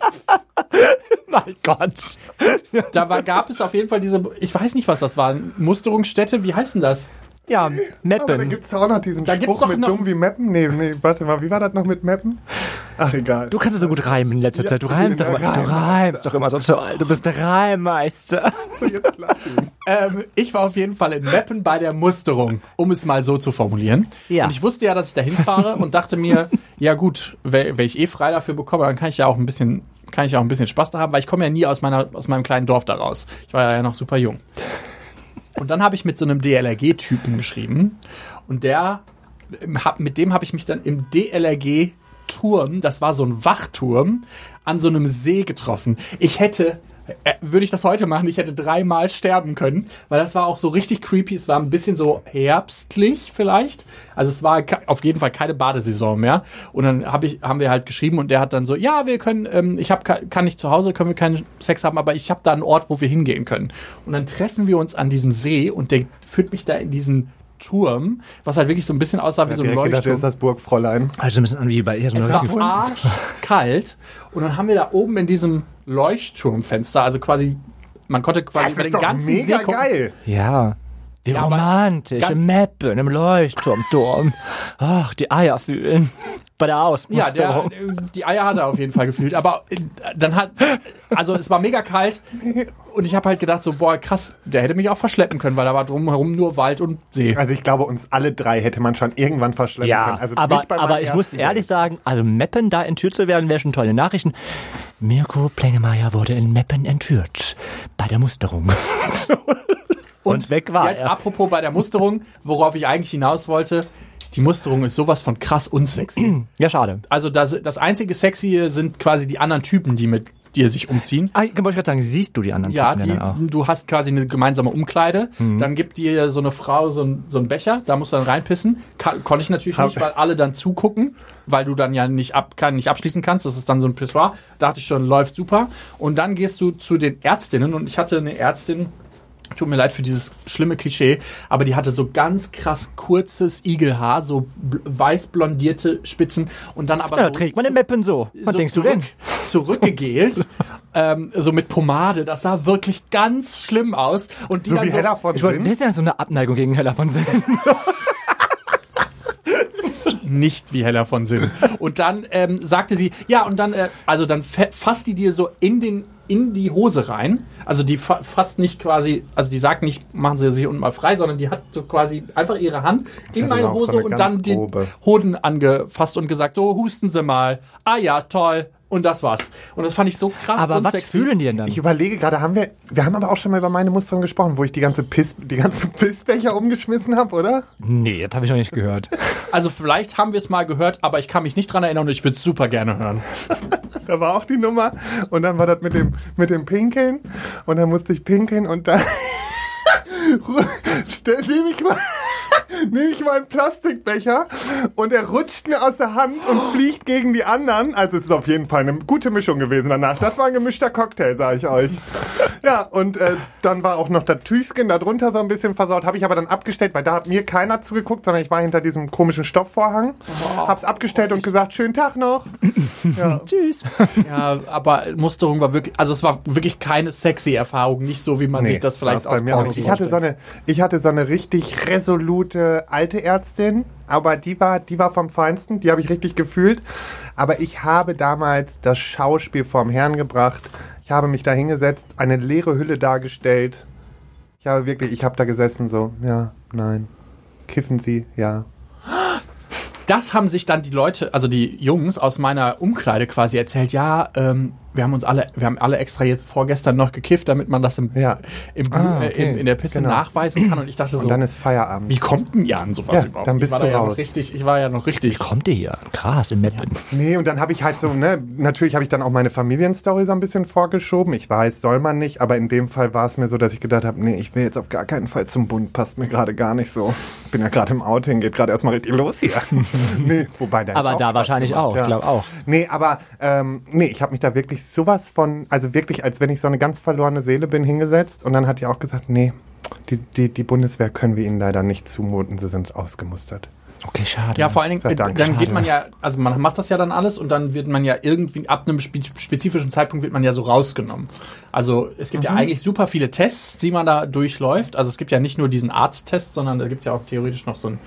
[1.32, 2.18] Mein Gott.
[2.94, 4.22] Da war, gab es auf jeden Fall diese...
[4.40, 5.36] Ich weiß nicht, was das war.
[5.58, 7.10] Musterungsstätte, wie heißt denn das?
[7.48, 8.50] Ja, Aber da Meppen.
[8.50, 10.52] gibt's doch auch noch diesen Da Spruch mit noch- dumm wie Mappen.
[10.52, 12.40] Nee, nee, warte mal, wie war das noch mit Mappen?
[13.02, 13.50] Ach, egal.
[13.50, 14.84] Du kannst es so gut reimen in letzter Ja, Zeit.
[14.84, 15.38] Du reimst doch immer.
[15.40, 15.72] Du Reimmeister.
[15.76, 16.96] reimst doch immer so toll.
[17.00, 18.54] Du bist der Reimmeister.
[18.80, 19.18] So, jetzt.
[19.88, 23.38] Ähm, ich war auf jeden Fall in Meppen bei der Musterung, um es mal so
[23.38, 24.08] zu formulieren.
[24.30, 24.46] Ja.
[24.46, 27.98] Und ich wusste ja, dass ich da hinfahre und dachte mir, ja gut, wenn ich
[27.98, 29.82] eh frei dafür bekomme, dann kann ich ja auch ein bisschen,
[30.12, 31.82] kann ich ja auch ein bisschen Spaß da haben, weil ich komme ja nie aus
[31.82, 33.26] meiner, aus meinem kleinen Dorf da raus.
[33.48, 34.38] Ich war ja noch super jung.
[35.60, 37.98] Und dann habe ich mit so einem DLRG-Typen geschrieben
[38.48, 39.02] und der,
[39.98, 41.92] mit dem habe ich mich dann im DLRG
[42.32, 44.24] Turm, das war so ein Wachturm,
[44.64, 45.98] an so einem See getroffen.
[46.20, 46.80] Ich hätte,
[47.24, 50.58] äh, würde ich das heute machen, ich hätte dreimal sterben können, weil das war auch
[50.58, 51.36] so richtig creepy.
[51.36, 53.86] Es war ein bisschen so herbstlich vielleicht.
[54.16, 56.44] Also es war auf jeden Fall keine Badesaison mehr.
[56.74, 59.18] Und dann hab ich, haben wir halt geschrieben und der hat dann so, ja, wir
[59.18, 62.16] können, ähm, ich hab, ka- kann nicht zu Hause, können wir keinen Sex haben, aber
[62.16, 63.74] ich habe da einen Ort, wo wir hingehen können.
[64.06, 67.30] Und dann treffen wir uns an diesem See und der führt mich da in diesen
[67.62, 70.12] Turm, was halt wirklich so ein bisschen aussah wie Ich so ein direkt gedacht, Leuchtturm.
[70.14, 71.10] das ist das Burgfräulein.
[71.18, 73.98] Also ein bisschen an wie bei so Es war arschkalt
[74.34, 77.58] und dann haben wir da oben in diesem Leuchtturmfenster, also quasi,
[78.08, 79.80] man konnte quasi Das über ist den doch ganzen mega See gucken.
[79.80, 80.14] geil.
[80.26, 80.76] Ja.
[81.24, 82.28] Wie Ja, romantisch.
[82.30, 84.34] Im Meppen, im Leuchtturmturm.
[84.80, 86.10] Ach, die Eier fühlen.
[86.58, 87.70] Bei der Ja, Ausmusterung.
[87.70, 89.78] der, die Eier hat er auf jeden Fall gefühlt, aber äh,
[90.16, 90.52] dann hat,
[91.10, 92.22] also es war mega kalt
[92.94, 95.66] und ich habe halt gedacht so, boah krass, der hätte mich auch verschleppen können, weil
[95.66, 97.36] da war drumherum nur Wald und See.
[97.36, 100.18] Also ich glaube, uns alle drei hätte man schon irgendwann verschleppen ja, können.
[100.20, 103.74] Also aber, aber ich muss ehrlich sagen, also Meppen da entführt zu werden, wäre schon
[103.74, 104.34] tolle Nachrichten.
[105.00, 107.56] Mirko Plengemeier wurde in Meppen entführt.
[107.98, 108.68] Bei der Musterung.
[110.24, 111.12] Und, weg war Jetzt er.
[111.12, 113.88] apropos bei der Musterung, worauf ich eigentlich hinaus wollte,
[114.36, 116.46] die Musterung ist sowas von krass unsexy.
[116.58, 117.00] Ja, schade.
[117.10, 121.30] Also das, das einzige Sexy sind quasi die anderen Typen, die mit dir sich umziehen.
[121.34, 123.36] Ah, ich wollte gerade sagen, siehst du die anderen Ja, Typen die, dann auch?
[123.36, 123.50] Mhm.
[123.50, 125.30] du hast quasi eine gemeinsame Umkleide.
[125.58, 128.26] Dann gibt dir so eine Frau so, ein, so einen Becher, da musst du dann
[128.26, 128.78] reinpissen.
[128.98, 131.16] Konnte ich natürlich nicht, weil alle dann zugucken,
[131.48, 133.46] weil du dann ja nicht, ab, kann, nicht abschließen kannst.
[133.46, 134.34] Das ist dann so ein Pissoir.
[134.60, 135.70] Da dachte ich schon, läuft super.
[135.98, 138.88] Und dann gehst du zu den Ärztinnen und ich hatte eine Ärztin,
[139.56, 144.22] Tut mir leid für dieses schlimme Klischee, aber die hatte so ganz krass kurzes Igelhaar,
[144.22, 144.48] so
[144.86, 148.30] weiß blondierte Spitzen und dann aber Ja, so, trägt man in Meppen so.
[148.44, 149.04] Was so denkst du zurück, denn?
[149.48, 150.46] Zurückgegelt,
[150.94, 152.24] ähm, so mit Pomade.
[152.26, 154.30] Das sah wirklich ganz schlimm aus.
[154.48, 155.74] Und die So dann wie so, Hella von Ich wollte, das Sinn.
[155.74, 157.26] ist ja so eine Abneigung gegen Hella von Sinn.
[160.24, 161.52] nicht wie Hella von Sinn.
[161.80, 165.34] Und dann ähm, sagte sie, ja, und dann, äh, also dann fa- fasst die dir
[165.34, 167.46] so in den in die Hose rein.
[167.66, 170.94] Also die fa fasst nicht quasi, also die sagt nicht, machen Sie sich unten mal
[170.94, 173.04] frei, sondern die hat so quasi einfach ihre Hand
[173.36, 174.88] in meine so Hose eine und dann den grobe.
[175.06, 177.60] Hoden angefasst und gesagt, so husten Sie mal.
[177.84, 178.70] Ah ja, toll.
[178.92, 179.52] Und das war's.
[179.76, 181.18] Und das fand ich so krass Aber und was sexy.
[181.18, 181.68] fühlen die denn dann?
[181.68, 184.58] Ich überlege gerade, haben wir, wir haben aber auch schon mal über meine Musterung gesprochen,
[184.58, 187.64] wo ich die ganze Piss, die ganzen Pissbecher umgeschmissen habe, oder?
[187.80, 189.10] Nee, das habe ich noch nicht gehört.
[189.54, 192.12] Also vielleicht haben wir es mal gehört, aber ich kann mich nicht dran erinnern und
[192.12, 193.22] ich würde es super gerne hören.
[194.08, 194.94] Da war auch die Nummer
[195.30, 197.20] und dann war das mit dem mit dem Pinkeln
[197.66, 199.02] und dann musste ich pinkeln und dann
[201.48, 201.98] nehme ich mal
[202.92, 204.48] nehme ich mal einen Plastikbecher
[204.96, 207.94] und er rutscht mir aus der Hand und fliegt gegen die anderen.
[207.96, 210.18] Also es ist auf jeden Fall eine gute Mischung gewesen danach.
[210.20, 211.92] Das war ein gemischter Cocktail, sage ich euch.
[212.64, 216.06] Ja, und äh, dann war auch noch das Tüchskin da drunter so ein bisschen versaut.
[216.06, 218.82] Habe ich aber dann abgestellt, weil da hat mir keiner zugeguckt, sondern ich war hinter
[218.82, 220.16] diesem komischen Stoffvorhang.
[220.58, 222.46] Hab's abgestellt und gesagt, schönen Tag noch.
[223.18, 223.42] Ja.
[223.46, 223.84] Tschüss.
[224.28, 228.48] Ja, aber Musterung war wirklich, also es war wirklich keine sexy Erfahrung, nicht so, wie
[228.48, 229.26] man sich das vielleicht
[229.76, 229.81] nicht.
[229.82, 234.80] Ich hatte so eine, ich hatte so eine richtig resolute alte Ärztin, aber die war,
[234.80, 236.82] die war vom Feinsten, die habe ich richtig gefühlt.
[237.36, 240.70] Aber ich habe damals das Schauspiel vorm Herrn gebracht.
[241.04, 243.86] Ich habe mich da hingesetzt, eine leere Hülle dargestellt.
[244.60, 247.08] Ich habe wirklich, ich habe da gesessen so, ja, nein.
[247.68, 248.66] Kiffen Sie, ja.
[250.08, 254.30] das haben sich dann die Leute, also die Jungs aus meiner Umkleide quasi erzählt, ja,
[254.36, 257.82] ähm, wir haben uns alle, wir haben alle extra jetzt vorgestern noch gekifft, damit man
[257.82, 258.38] das im, Ja.
[258.74, 259.52] im Ah, äh, okay.
[259.52, 260.10] in, in der Pisse Genau.
[260.10, 260.80] nachweisen kann.
[260.80, 262.10] Und ich dachte so, Und dann ist Feierabend.
[262.10, 263.48] wie kommt denn ihr an sowas Ja, überhaupt?
[263.48, 264.10] dann bist ich war du da ja raus.
[264.10, 265.40] noch richtig, ich war ja noch richtig.
[265.40, 265.98] Kommt ihr hier?
[266.12, 266.90] Krass, in Meppen.
[267.12, 270.26] Nee, und dann habe ich halt so, ne, natürlich habe ich dann auch meine Familienstory
[270.26, 271.34] so ein bisschen vorgeschoben.
[271.34, 273.80] Ich weiß, soll man nicht, aber in dem Fall war es mir so, dass ich
[273.80, 276.54] gedacht habe, nee, ich will jetzt auf gar keinen Fall zum Bund, passt mir gerade
[276.54, 277.14] gar nicht so.
[277.52, 279.52] Bin ja gerade im Outing, geht gerade erstmal richtig los hier.
[280.20, 282.44] nee, wobei der Aber da Spaß wahrscheinlich gemacht, auch, ich glaub auch.
[282.66, 286.50] Nee, aber ähm, nee, ich habe mich da wirklich sowas von, also wirklich, als wenn
[286.50, 289.54] ich so eine ganz verlorene Seele bin, hingesetzt und dann hat die auch gesagt, nee,
[290.10, 293.68] die, die, die Bundeswehr können wir ihnen leider nicht zumuten, sie sind ausgemustert.
[294.08, 294.60] Okay, schade.
[294.60, 295.74] Ja, vor allen Dingen, äh, dann geht Schade.
[295.74, 298.68] man ja, also man macht das ja dann alles und dann wird man ja irgendwie,
[298.68, 301.28] ab einem spe spezifischen Zeitpunkt wird man ja so rausgenommen.
[301.72, 304.96] Also es gibt ja eigentlich super viele Tests, die man da durchläuft.
[304.96, 307.68] Also es gibt ja nicht nur diesen Arzttest, sondern da gibt es ja auch theoretisch
[307.68, 308.00] noch so ein,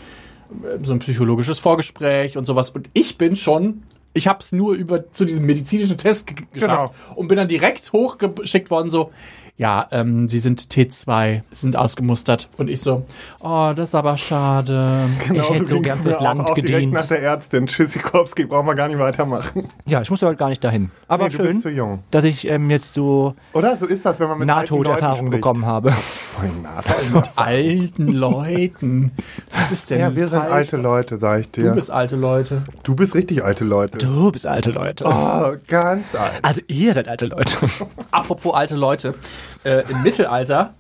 [0.65, 2.71] äh, so ein psychologisches Vorgespräch und sowas.
[2.71, 3.85] Und ich bin schon,
[4.15, 7.93] ich habe es nur über zu diesem medizinischen Test ge geschafft und bin dann direkt
[7.93, 9.11] hochgeschickt worden, so,
[9.57, 12.49] ja, ähm, sie sind T2, sie sind ausgemustert.
[12.57, 13.07] Und ich so,
[13.41, 15.09] oh, das ist aber schade.
[15.29, 16.93] Genau, hätte so gern fürs auch, Land auch direkt gedient.
[16.93, 17.67] nach der Ärztin.
[17.69, 19.69] Tschüssikowski, brauchen wir gar nicht weitermachen.
[19.87, 20.91] Ja, ich musste heute gar nicht dahin.
[21.07, 22.01] Aber Nee, du schön, bist zu jung.
[22.11, 23.77] dass ich ähm, jetzt so Oder?
[23.77, 25.93] So ist das, wenn man mit alten Leuten Nahtoderfahrung bekommen habe.
[25.93, 27.15] Voll Nahtoderfahrung.
[27.21, 29.13] mit alten Leuten.
[29.65, 31.71] Was ist denn Ja, wir sind alte Leute, sag ich dir.
[31.71, 32.65] Du bist alte Leute.
[32.83, 33.99] Du bist richtig alte Leute.
[33.99, 35.05] Du bist alte Leute.
[35.07, 36.33] Oh, ganz alt.
[36.43, 37.57] Also ihr seid alte Leute.
[38.11, 39.15] Apropos alte Leute.
[39.65, 40.75] Äh, Im Mittelalter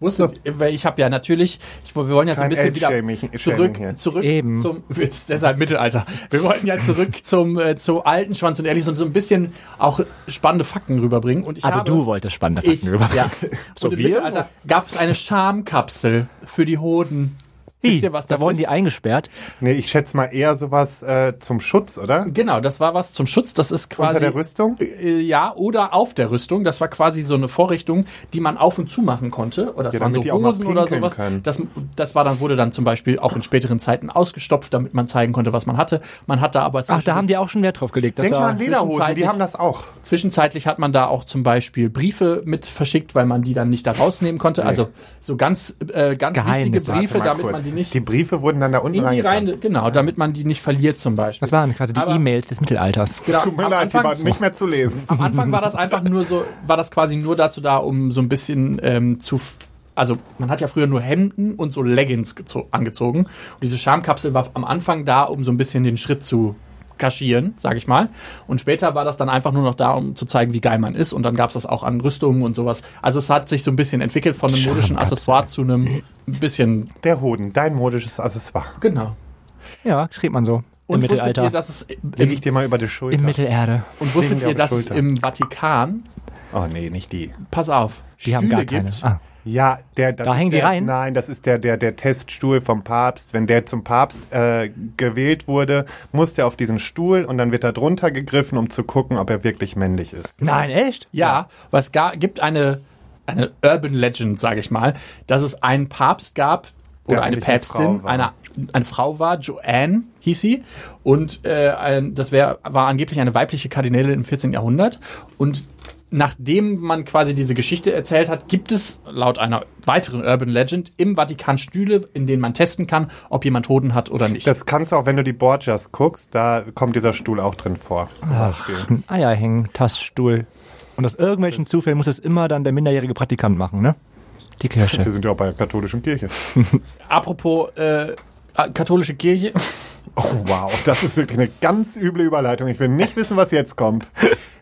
[0.00, 2.90] wusstet ihr, weil ich habe ja natürlich, ich, wir wollen ja so ein bisschen wieder
[3.38, 4.60] zurück, zurück Eben.
[4.62, 6.06] zum, jetzt, deshalb Mittelalter.
[6.30, 9.52] Wir wollten ja zurück zum, äh, zum alten Schwanz und ehrlich so, so ein bisschen
[9.78, 11.44] auch spannende Fakten rüberbringen.
[11.44, 13.10] Und ich Also habe, du wolltest spannende ich, Fakten rüber.
[13.14, 13.30] ja.
[13.78, 14.08] So und im wir?
[14.08, 17.36] Mittelalter gab es eine Schamkapsel für die Hoden.
[17.82, 17.92] Wie?
[17.94, 18.60] Wisst ihr, was da das wurden ist?
[18.60, 19.30] die eingesperrt.
[19.60, 22.26] Nee, ich schätze mal eher sowas äh, zum Schutz, oder?
[22.26, 23.54] Genau, das war was zum Schutz.
[23.54, 24.76] Das ist quasi Unter der Rüstung?
[24.80, 26.62] Äh, ja, oder auf der Rüstung.
[26.64, 29.72] Das war quasi so eine Vorrichtung, die man auf und zu machen konnte.
[29.74, 31.16] Oder das Ja, waren damit so Hosen oder sowas.
[31.16, 31.42] können.
[31.42, 31.60] Das,
[31.96, 35.32] das war dann, wurde dann zum Beispiel auch in späteren Zeiten ausgestopft, damit man zeigen
[35.32, 36.00] konnte, was man hatte.
[36.26, 38.18] Man hat da aber Ach, da haben die auch schon Wert drauf gelegt.
[38.18, 39.84] Denk da- mal an Lederhosen, die zwischenzeitlich- haben das auch.
[40.02, 43.86] Zwischenzeitlich hat man da auch zum Beispiel Briefe mit verschickt, weil man die dann nicht
[43.86, 44.66] da rausnehmen konnte.
[44.66, 44.88] Also
[45.20, 47.52] so ganz, äh, ganz wichtige Briefe, damit kurz.
[47.52, 50.32] man die nicht Die Briefe wurden dann da unten in die rein, genau, damit man
[50.32, 51.46] die nicht verliert zum Beispiel.
[51.46, 53.22] Das waren quasi die E-Mails des Mittelalters.
[53.24, 55.02] Genau, Tut mir leid, die Anfang- waren nicht mehr zu lesen.
[55.08, 58.20] Am Anfang war das einfach nur so, war das quasi nur dazu da, um so
[58.20, 59.40] ein bisschen ähm, zu,
[59.94, 63.20] also man hat ja früher nur Hemden und so Leggings gezo- angezogen.
[63.20, 63.28] Und
[63.62, 66.54] diese Schamkapsel war am Anfang da, um so ein bisschen den Schritt zu
[67.00, 68.08] kaschieren, sage ich mal.
[68.46, 70.94] Und später war das dann einfach nur noch da, um zu zeigen, wie geil man
[70.94, 71.12] ist.
[71.12, 72.82] Und dann gab es das auch an Rüstungen und sowas.
[73.02, 74.96] Also es hat sich so ein bisschen entwickelt von einem modischen.
[74.96, 78.66] Accessoire zu einem bisschen, Der Hoden, dein modisches Accessoire.
[78.78, 79.16] genau.
[79.82, 80.56] Ja, schrieb man so.
[80.88, 81.42] Im Und wusstet Mittelalter.
[81.44, 83.18] ihr, dass es Leg im, ich dir mal über die Schulter.
[83.18, 83.82] in Mittelerde.
[84.00, 86.02] und wusstet ihr, dass es im Vatikan,
[86.52, 87.32] oh nee, nicht die.
[87.50, 88.84] pass auf, Die haben gar keine.
[88.90, 89.20] gibt, Ah.
[89.44, 90.84] Ja, der, das Da hängen die der, rein?
[90.84, 93.32] Nein, das ist der, der, der Teststuhl vom Papst.
[93.32, 97.64] Wenn der zum Papst äh, gewählt wurde, muss der auf diesen Stuhl und dann wird
[97.64, 100.40] da drunter gegriffen, um zu gucken, ob er wirklich männlich ist.
[100.42, 101.08] Nein, echt?
[101.12, 102.80] Ja, weil es ga, gibt eine,
[103.26, 104.94] eine Urban Legend, sage ich mal,
[105.26, 106.68] dass es einen Papst gab
[107.06, 108.10] oder Der eine Päpstin, Frau war.
[108.10, 108.30] eine,
[108.72, 110.64] eine Frau war, Joanne hieß sie,
[111.02, 114.52] und äh, ein, das wär, war angeblich eine weibliche Kardinäle im 14.
[114.52, 115.00] Jahrhundert.
[115.38, 115.66] Und
[116.10, 121.14] nachdem man quasi diese Geschichte erzählt hat, gibt es laut einer weiteren Urban Legend im
[121.14, 124.46] Vatikan Stühle, in denen man testen kann, ob jemand Hoden hat oder nicht.
[124.46, 127.76] Das kannst du auch, wenn du die Borgias guckst, da kommt dieser Stuhl auch drin
[127.76, 128.08] vor.
[128.20, 128.76] Beispiel.
[128.88, 130.46] Ein Eierhängen, Taststuhl.
[130.96, 133.94] Und aus irgendwelchen Zufällen muss es immer dann der minderjährige Praktikant machen, ne?
[134.60, 135.10] Die Wir Kirche.
[135.10, 136.28] sind ja auch bei der katholischen Kirche.
[137.08, 138.14] Apropos äh,
[138.54, 139.52] katholische Kirche.
[140.16, 142.68] Oh wow, das ist wirklich eine ganz üble Überleitung.
[142.68, 144.06] Ich will nicht wissen, was jetzt kommt.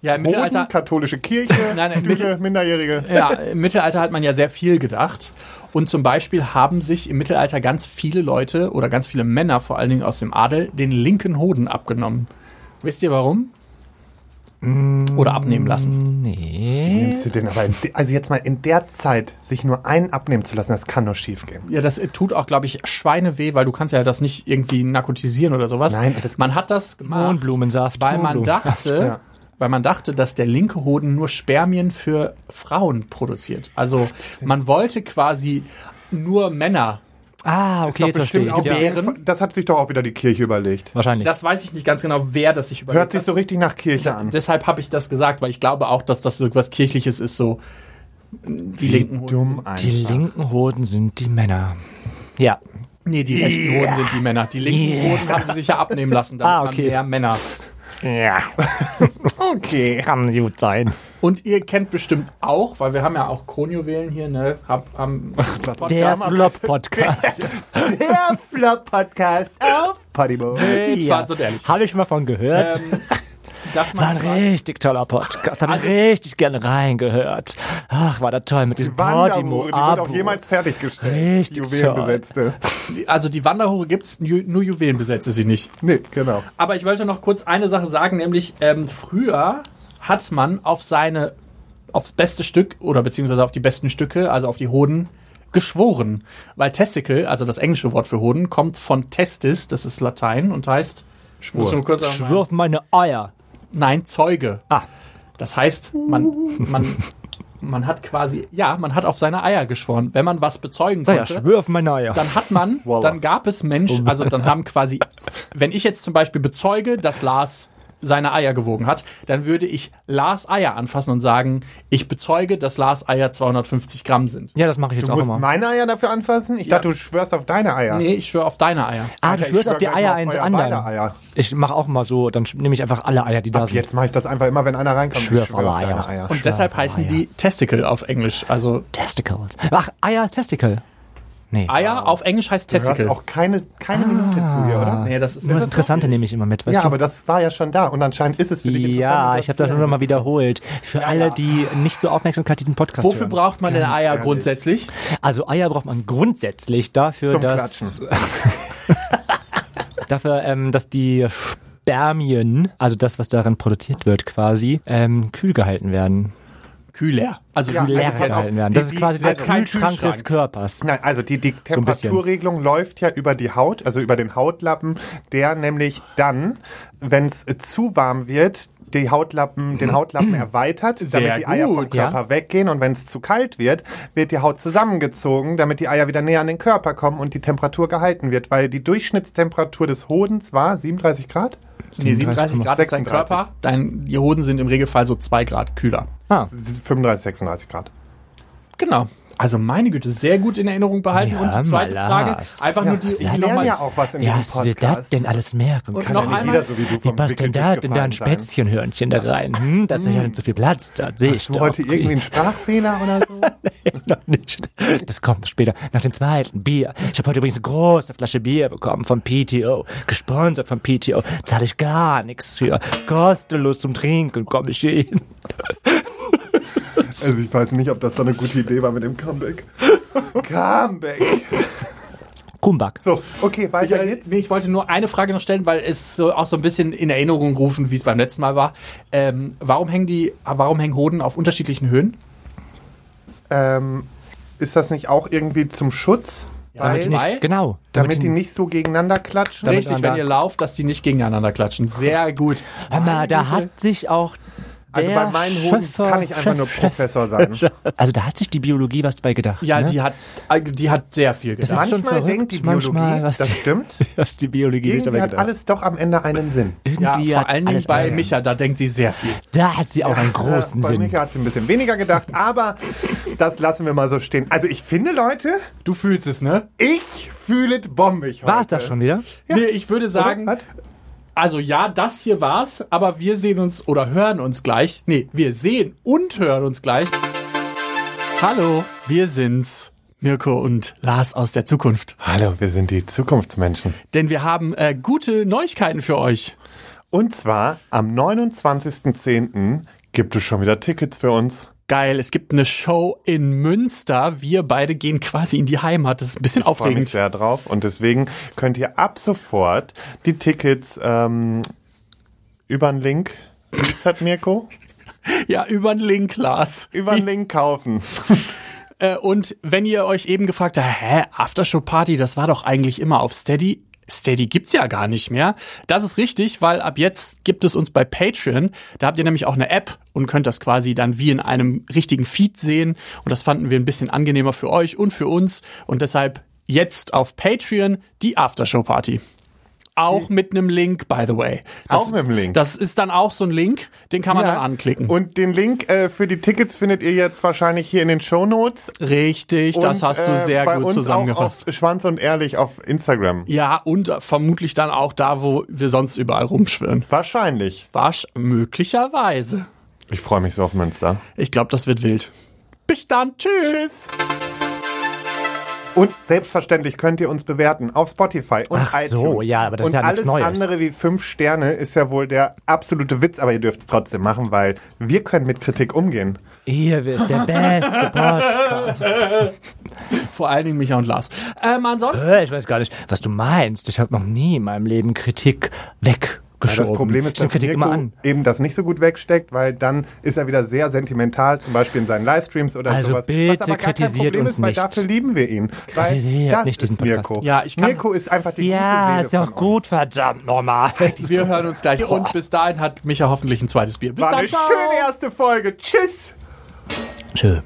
[0.03, 3.05] Ja, im Boden, Mittelalter katholische Kirche, Nein, im Stühle, Minderjährige.
[3.13, 5.33] Ja, im Mittelalter hat man ja sehr viel gedacht.
[5.73, 9.79] Und zum Beispiel haben sich im Mittelalter ganz viele Leute oder ganz viele Männer, vor
[9.79, 12.27] allen Dingen aus dem Adel, den linken Hoden abgenommen.
[12.83, 13.51] Wisst ihr warum?
[14.61, 16.21] Oder abnehmen lassen.
[16.23, 16.89] Nee.
[17.03, 20.13] Nimmst du den aber, in de, also jetzt mal in der Zeit, sich nur einen
[20.13, 21.63] abnehmen zu lassen, das kann nur schief gehen.
[21.69, 25.55] Ja, das tut auch, glaube ich, Schweineweh, weil du kannst ja das nicht irgendwie narkotisieren
[25.55, 25.93] oder sowas.
[25.93, 28.01] Nein, das- man hat das gemacht, Mohnblumensaft.
[28.01, 29.21] weil man dachte, Ja.
[29.59, 33.71] weil man dachte, dass der linke Hoden nur Spermien für Frauen produziert.
[33.77, 34.09] Also
[34.45, 35.63] man wollte quasi
[36.11, 37.01] nur Männer
[37.51, 38.53] Ah, Ist okay, doch jetzt verstehe bestimmt ich.
[38.53, 38.75] auch Ja.
[38.79, 39.25] Bären.
[39.25, 40.95] Das hat sich doch auch wieder die Kirche überlegt.
[40.95, 41.25] Wahrscheinlich.
[41.27, 43.75] Das weiß ich nicht ganz genau, wer das sich überlegt Hört sich so richtig nach
[43.77, 44.31] Kirche an.
[44.31, 47.37] Deshalb habe ich das gesagt, weil ich glaube auch, dass das so etwas Kirchliches ist,
[47.37, 47.59] so
[48.45, 49.27] die linken Hoden.
[49.27, 50.11] Dumm die einfach.
[50.11, 51.77] linken Hoden sind die Männer.
[52.39, 52.59] Ja.
[53.05, 54.47] Nee, die rechten Hoden sind die Männer.
[54.53, 56.83] Die linken Hoden haben sie sich ja abnehmen lassen, damit Ah, okay.
[56.83, 57.37] man mehr Männer.
[58.03, 58.39] Ja,
[59.55, 60.03] Okay.
[60.05, 60.93] kann gut sein.
[61.21, 64.59] Und ihr kennt bestimmt auch, weil wir haben ja auch Kronjuwelen hier, ne?
[64.69, 65.35] Hab, haben,
[65.91, 67.55] Der Flop-Podcast.
[67.75, 70.57] Der Flop-Podcast auf Podimo.
[70.57, 71.67] Schwarz und ehrlich.
[71.67, 72.77] Habe ich mal von gehört.
[72.77, 73.01] ähm,
[73.75, 75.63] dass war ein richtig toller Podcast.
[75.63, 77.57] Habe ich richtig gerne reingehört.
[77.89, 81.15] Ach, war das toll mit diesem Podimo die wird auch jemals fertiggestellt.
[81.15, 82.55] Richtig Juwelenbesetzte.
[83.07, 85.71] also die Wanderhure gibt's, nur Juwelen besetze sie nicht.
[85.83, 86.43] Nee, genau.
[86.57, 89.63] Aber ich wollte noch kurz eine Sache sagen, nämlich ähm, früher
[90.01, 91.33] hat man auf seine,
[91.93, 95.09] aufs beste Stück oder beziehungsweise auf die besten Stücke, also auf die Hoden,
[95.53, 96.25] geschworen.
[96.57, 100.67] Weil Testicle, also das englische Wort für Hoden, kommt von Testis, das ist Latein und
[100.67, 101.07] heißt
[101.41, 101.71] Schwur.
[101.71, 103.33] Schwör auf meine Eier.
[103.73, 104.61] Nein, Zeuge.
[104.69, 104.83] Ah.
[105.37, 106.97] Das heißt, man, man,
[107.61, 110.11] man hat quasi, ja, man hat auf seine Eier geschworen.
[110.13, 112.13] Wenn man was bezeugen konnte, schwör auf meine Eier.
[112.13, 113.01] dann hat man, Voila.
[113.01, 114.99] dann gab es Menschen, also dann haben quasi,
[115.55, 117.69] wenn ich jetzt zum Beispiel bezeuge, dass Lars
[118.01, 122.77] seine Eier gewogen hat, dann würde ich Lars Eier anfassen und sagen, ich bezeuge, dass
[122.79, 124.53] Lars Eier 250 Gramm sind.
[124.57, 125.39] Ja, das mache ich jetzt Du auch musst immer.
[125.39, 126.59] meine Eier dafür anfassen?
[126.59, 127.97] Ich dachte, du schwörst auf deine Eier.
[127.97, 129.07] Nee, ich schwöre auf deine Eier.
[129.21, 130.73] Ah, Alter, du schwörst schwör auf die Eier eines anderen.
[130.73, 131.15] Eier.
[131.35, 133.77] Ich mache auch mal so, dann nehme ich einfach alle Eier, die da Ab sind.
[133.77, 135.25] jetzt mache ich das einfach immer, wenn einer reinkommt.
[135.25, 136.09] Schwör Ich auf alle auf deine Eier.
[136.09, 136.31] Eier.
[136.31, 138.45] Und deshalb heißen die Testicle auf Englisch.
[138.49, 139.57] Also Testicles.
[139.71, 140.83] Ach, Eier ist Testicle.
[141.51, 141.67] Nee.
[141.69, 143.11] Eier auf Englisch heißt Du hörst Testicle.
[143.11, 145.05] auch keine, keine Minute zu hier, oder?
[145.07, 146.87] Nee, das ist, Nur das Interessante nehme ich immer mit, weißt Ja, du?
[146.89, 149.01] aber das war ja schon da und anscheinend ist es für dich interessant.
[149.01, 150.61] ja, ich habe das nur noch mal wiederholt.
[150.83, 153.29] Für alle, die nicht so Aufmerksamkeit diesen Podcast Wofür hören.
[153.31, 154.25] braucht man denn Eier ehrlich.
[154.25, 154.87] grundsätzlich?
[155.23, 158.03] Also Eier braucht man grundsätzlich dafür, Zum dass
[160.09, 165.93] dafür, ähm, dass die Spermien, also das, was darin produziert wird, quasi ähm, kühl gehalten
[165.93, 166.33] werden,
[166.99, 167.41] Kühler.
[167.55, 168.73] Also Ja, leer also gehalten werden.
[168.73, 170.25] die- Das ist die- quasi der also kein Kühlschrank des.
[170.25, 170.83] Körpers.
[170.83, 171.53] Nein, also die, die.
[171.53, 174.97] Temperaturregelung läuft ja über die Haut, also über den Hautlappen,
[175.31, 176.59] der nämlich dann,
[176.99, 181.77] wenn es zu warm wird, die Hautlappen, den Hautlappen erweitert, damit Sehr die Eier vom
[181.77, 181.91] gut.
[181.91, 186.09] Körper weggehen und wenn es zu kalt wird, wird die Haut zusammengezogen, damit die Eier
[186.09, 190.09] wieder näher an den Körper kommen und die Temperatur gehalten wird, weil die Durchschnittstemperatur des
[190.09, 191.59] Hodens war 37 Grad?
[191.99, 193.29] Nee, 37 Grad ist dein 36.
[193.29, 193.53] Körper.
[193.63, 196.07] Dein, die Hoden sind im Regelfall so 2 Grad kühler.
[196.29, 197.91] Ah, 35, 36 Grad.
[198.77, 199.09] Genau.
[199.39, 201.35] Also meine Güte, sehr gut in Erinnerung behalten.
[201.35, 202.49] Ja, und die zweite Malas.
[202.51, 204.55] Frage, einfach Ja, nur die, ich lerne nochmal- ja auch was in wie diesem hast
[204.57, 204.99] du dir Podcast.
[204.99, 206.15] das denn alles merken Und können?
[206.15, 207.93] noch Kann ja nicht einmal- jeder so wie du Wie vom passt denn da denn
[207.93, 208.13] dein durchgefallen sein.
[208.13, 209.53] Spätzchenhörnchen da rein?
[209.57, 211.61] Hm, das ist ja nicht so viel Platz, da sehe ich Hast du doch.
[211.61, 213.41] heute irgendwie einen Sprachfehler oder so?
[214.07, 214.69] noch nicht.
[215.07, 216.93] Das kommt später, nach dem zweiten Bier.
[217.13, 219.85] Ich habe heute übrigens eine große Flasche Bier bekommen vom PTO.
[220.09, 221.23] Gesponsert vom PTO.
[221.45, 222.81] Zahle ich gar nichts für.
[223.07, 225.21] Kostenlos zum Trinken komme ich hier hin.
[227.09, 229.65] Also ich weiß nicht, ob das so eine gute Idee war mit dem Comeback.
[230.47, 231.23] Comeback.
[232.61, 232.99] Kumbak.
[233.03, 234.27] So, okay, weiter Ja, geht's.
[234.27, 236.93] nee, ich wollte nur eine Frage noch stellen, weil es so auch so ein bisschen
[236.93, 238.75] in Erinnerung rufen, wie es beim letzten Mal war.
[239.13, 242.17] Ähm, warum hängen die, warum hängen Hoden auf unterschiedlichen Höhen?
[243.51, 244.05] Ähm,
[244.59, 246.47] ist das nicht auch irgendwie zum Schutz?
[246.75, 247.79] Damit die nicht, genau.
[247.93, 249.67] Damit die nicht so gegeneinander klatschen?
[249.67, 251.89] Damit Richtig, wenn ihr lauft, dass die nicht gegeneinander klatschen.
[251.89, 252.63] Sehr gut.
[252.91, 254.37] Hör mal, da hat sich auch
[254.91, 257.59] Also der bei meinen Schöpfer- kann ich einfach nur Professor sein.
[257.97, 259.63] Also da hat sich die Biologie was bei gedacht.
[259.63, 259.91] Ja, ne?
[259.91, 260.15] die hat,
[260.49, 261.85] äh, die hat sehr viel Das gedacht.
[261.85, 263.87] ist schon Manchmal verrückt, denkt die Biologie, manchmal, was das die- stimmt.
[264.17, 266.73] was die Biologie sich dabei Irgendwie hat gedacht alles doch am Ende einen Sinn.
[266.87, 269.31] Ja, Irgendwie vor hat allen Dingen alles bei einen- Micha, da denkt sie sehr viel.
[269.53, 270.99] Da hat sie auch einen großen Äh, bei Sinn.
[271.03, 272.75] Micha hat sie ein bisschen weniger gedacht, aber
[273.37, 274.47] das lassen wir mal so stehen.
[274.51, 275.51] Also ich finde, Leute,
[275.85, 276.69] Du fühlst es, ne?
[276.79, 278.53] ich fühle es bombig heute.
[278.53, 279.23] War es das schon wieder?
[279.49, 280.59] Nee, ich würde sagen, Was?
[281.39, 285.03] Also ja, das hier war's, aber wir sehen uns oder hören uns gleich.
[285.07, 287.09] Nee, wir sehen und hören uns gleich.
[288.43, 289.93] Hallo, wir sind's.
[290.21, 292.17] Mirko und Lars aus der Zukunft.
[292.19, 293.95] Hallo, wir sind die Zukunftsmenschen.
[294.15, 296.57] Denn wir haben äh, gute Neuigkeiten für euch.
[297.11, 299.83] Und zwar am 29.10.
[300.11, 301.69] gibt es schon wieder Tickets für uns.
[301.89, 304.43] Geil, es gibt eine Show in Münster.
[304.43, 306.21] Wir beide gehen quasi in die Heimat.
[306.21, 307.09] Das ist ein bisschen Ich freue mich aufregend.
[307.09, 309.95] sehr drauf und deswegen könnt ihr ab sofort
[310.27, 311.63] die Tickets ähm,
[312.67, 313.33] über einen Link,
[313.73, 314.69] ist das, Mirko?
[315.47, 316.89] Ja, über den Link, Lars.
[316.91, 318.01] Über einen Link kaufen.
[318.99, 322.99] Äh, und wenn ihr euch eben gefragt habt, hä, Aftershow Party, das war doch eigentlich
[322.99, 323.83] immer auf Steady.
[324.11, 325.55] Steady gibt's ja gar nicht mehr.
[325.87, 328.71] Das ist richtig, weil ab jetzt gibt es uns bei Patreon.
[328.99, 331.85] Da habt ihr nämlich auch eine App und könnt das quasi dann wie in einem
[331.95, 332.97] richtigen Feed sehen.
[333.25, 335.63] Und das fanden wir ein bisschen angenehmer für euch und für uns.
[335.87, 339.21] Und deshalb jetzt auf Patreon die Aftershow Party.
[339.99, 341.63] Auch mit einem Link, by the way.
[341.89, 342.55] Das, Auch mit einem Link?
[342.55, 344.55] Das ist dann auch so ein Link, den kann man Ja.
[344.55, 345.07] dann anklicken.
[345.11, 348.93] Und den Link äh, für die Tickets findet ihr jetzt wahrscheinlich hier in den Shownotes.
[349.01, 351.65] Richtig, das Und, hast du äh, sehr bei gut uns zusammengefasst.
[351.65, 353.45] Auch auf Schwanz und Ehrlich auf Instagram.
[353.47, 357.05] Ja, und vermutlich dann auch da, wo wir sonst überall rumschwirren.
[357.09, 357.89] Wahrscheinlich.
[357.93, 359.67] Wasch möglicherweise.
[360.11, 361.21] Ich freue mich so auf Münster.
[361.37, 362.31] Ich glaube, das wird wild.
[362.87, 363.33] Bis dann.
[363.37, 364.07] Tschüss.
[365.99, 369.11] Und selbstverständlich könnt ihr uns bewerten auf Spotify und Ach iTunes.
[369.11, 370.47] so, ja, aber das ist und ja alles nichts Neues.
[370.47, 374.23] andere wie fünf Sterne ist ja wohl der absolute Witz, aber ihr dürft es trotzdem
[374.23, 376.39] machen, weil wir können mit Kritik umgehen.
[376.67, 379.55] Ihr wisst, der beste Podcast.
[380.33, 381.29] Vor allen Dingen Micha und Lars.
[381.63, 382.33] Ähm, ansonsten.
[382.43, 383.89] Ich weiß gar nicht, was du meinst.
[383.89, 385.71] Ich habe noch nie in meinem Leben Kritik
[386.61, 386.85] weggeschoben.
[386.85, 388.13] Ja, das Problem ist, dass Mirko immer an.
[388.23, 392.01] eben das nicht so gut wegsteckt, weil dann ist er wieder sehr sentimental, zum Beispiel
[392.01, 393.27] in seinen Livestreams oder Also sowas.
[393.27, 394.79] bitte was aber gar kein kritisiert Problem uns ist, weil nicht.
[394.79, 395.71] dafür lieben wir ihn.
[395.95, 397.41] Weil Kritisiert das nicht diesen ist Mirko.
[397.43, 399.77] Ja, ich kann- Mirko ist einfach die Ja, gute ist Seele ja von auch gut,
[399.77, 399.89] uns.
[399.89, 400.93] verdammt normal.
[401.19, 402.05] Wir hören uns gleich.
[402.05, 404.13] Und bis dahin hat Micha hoffentlich ein zweites Bier.
[404.13, 404.41] Bis War dann.
[404.41, 404.61] eine ciao.
[404.69, 405.77] schöne erste Folge.
[405.77, 406.35] Tschüss.
[407.35, 407.63] Schön.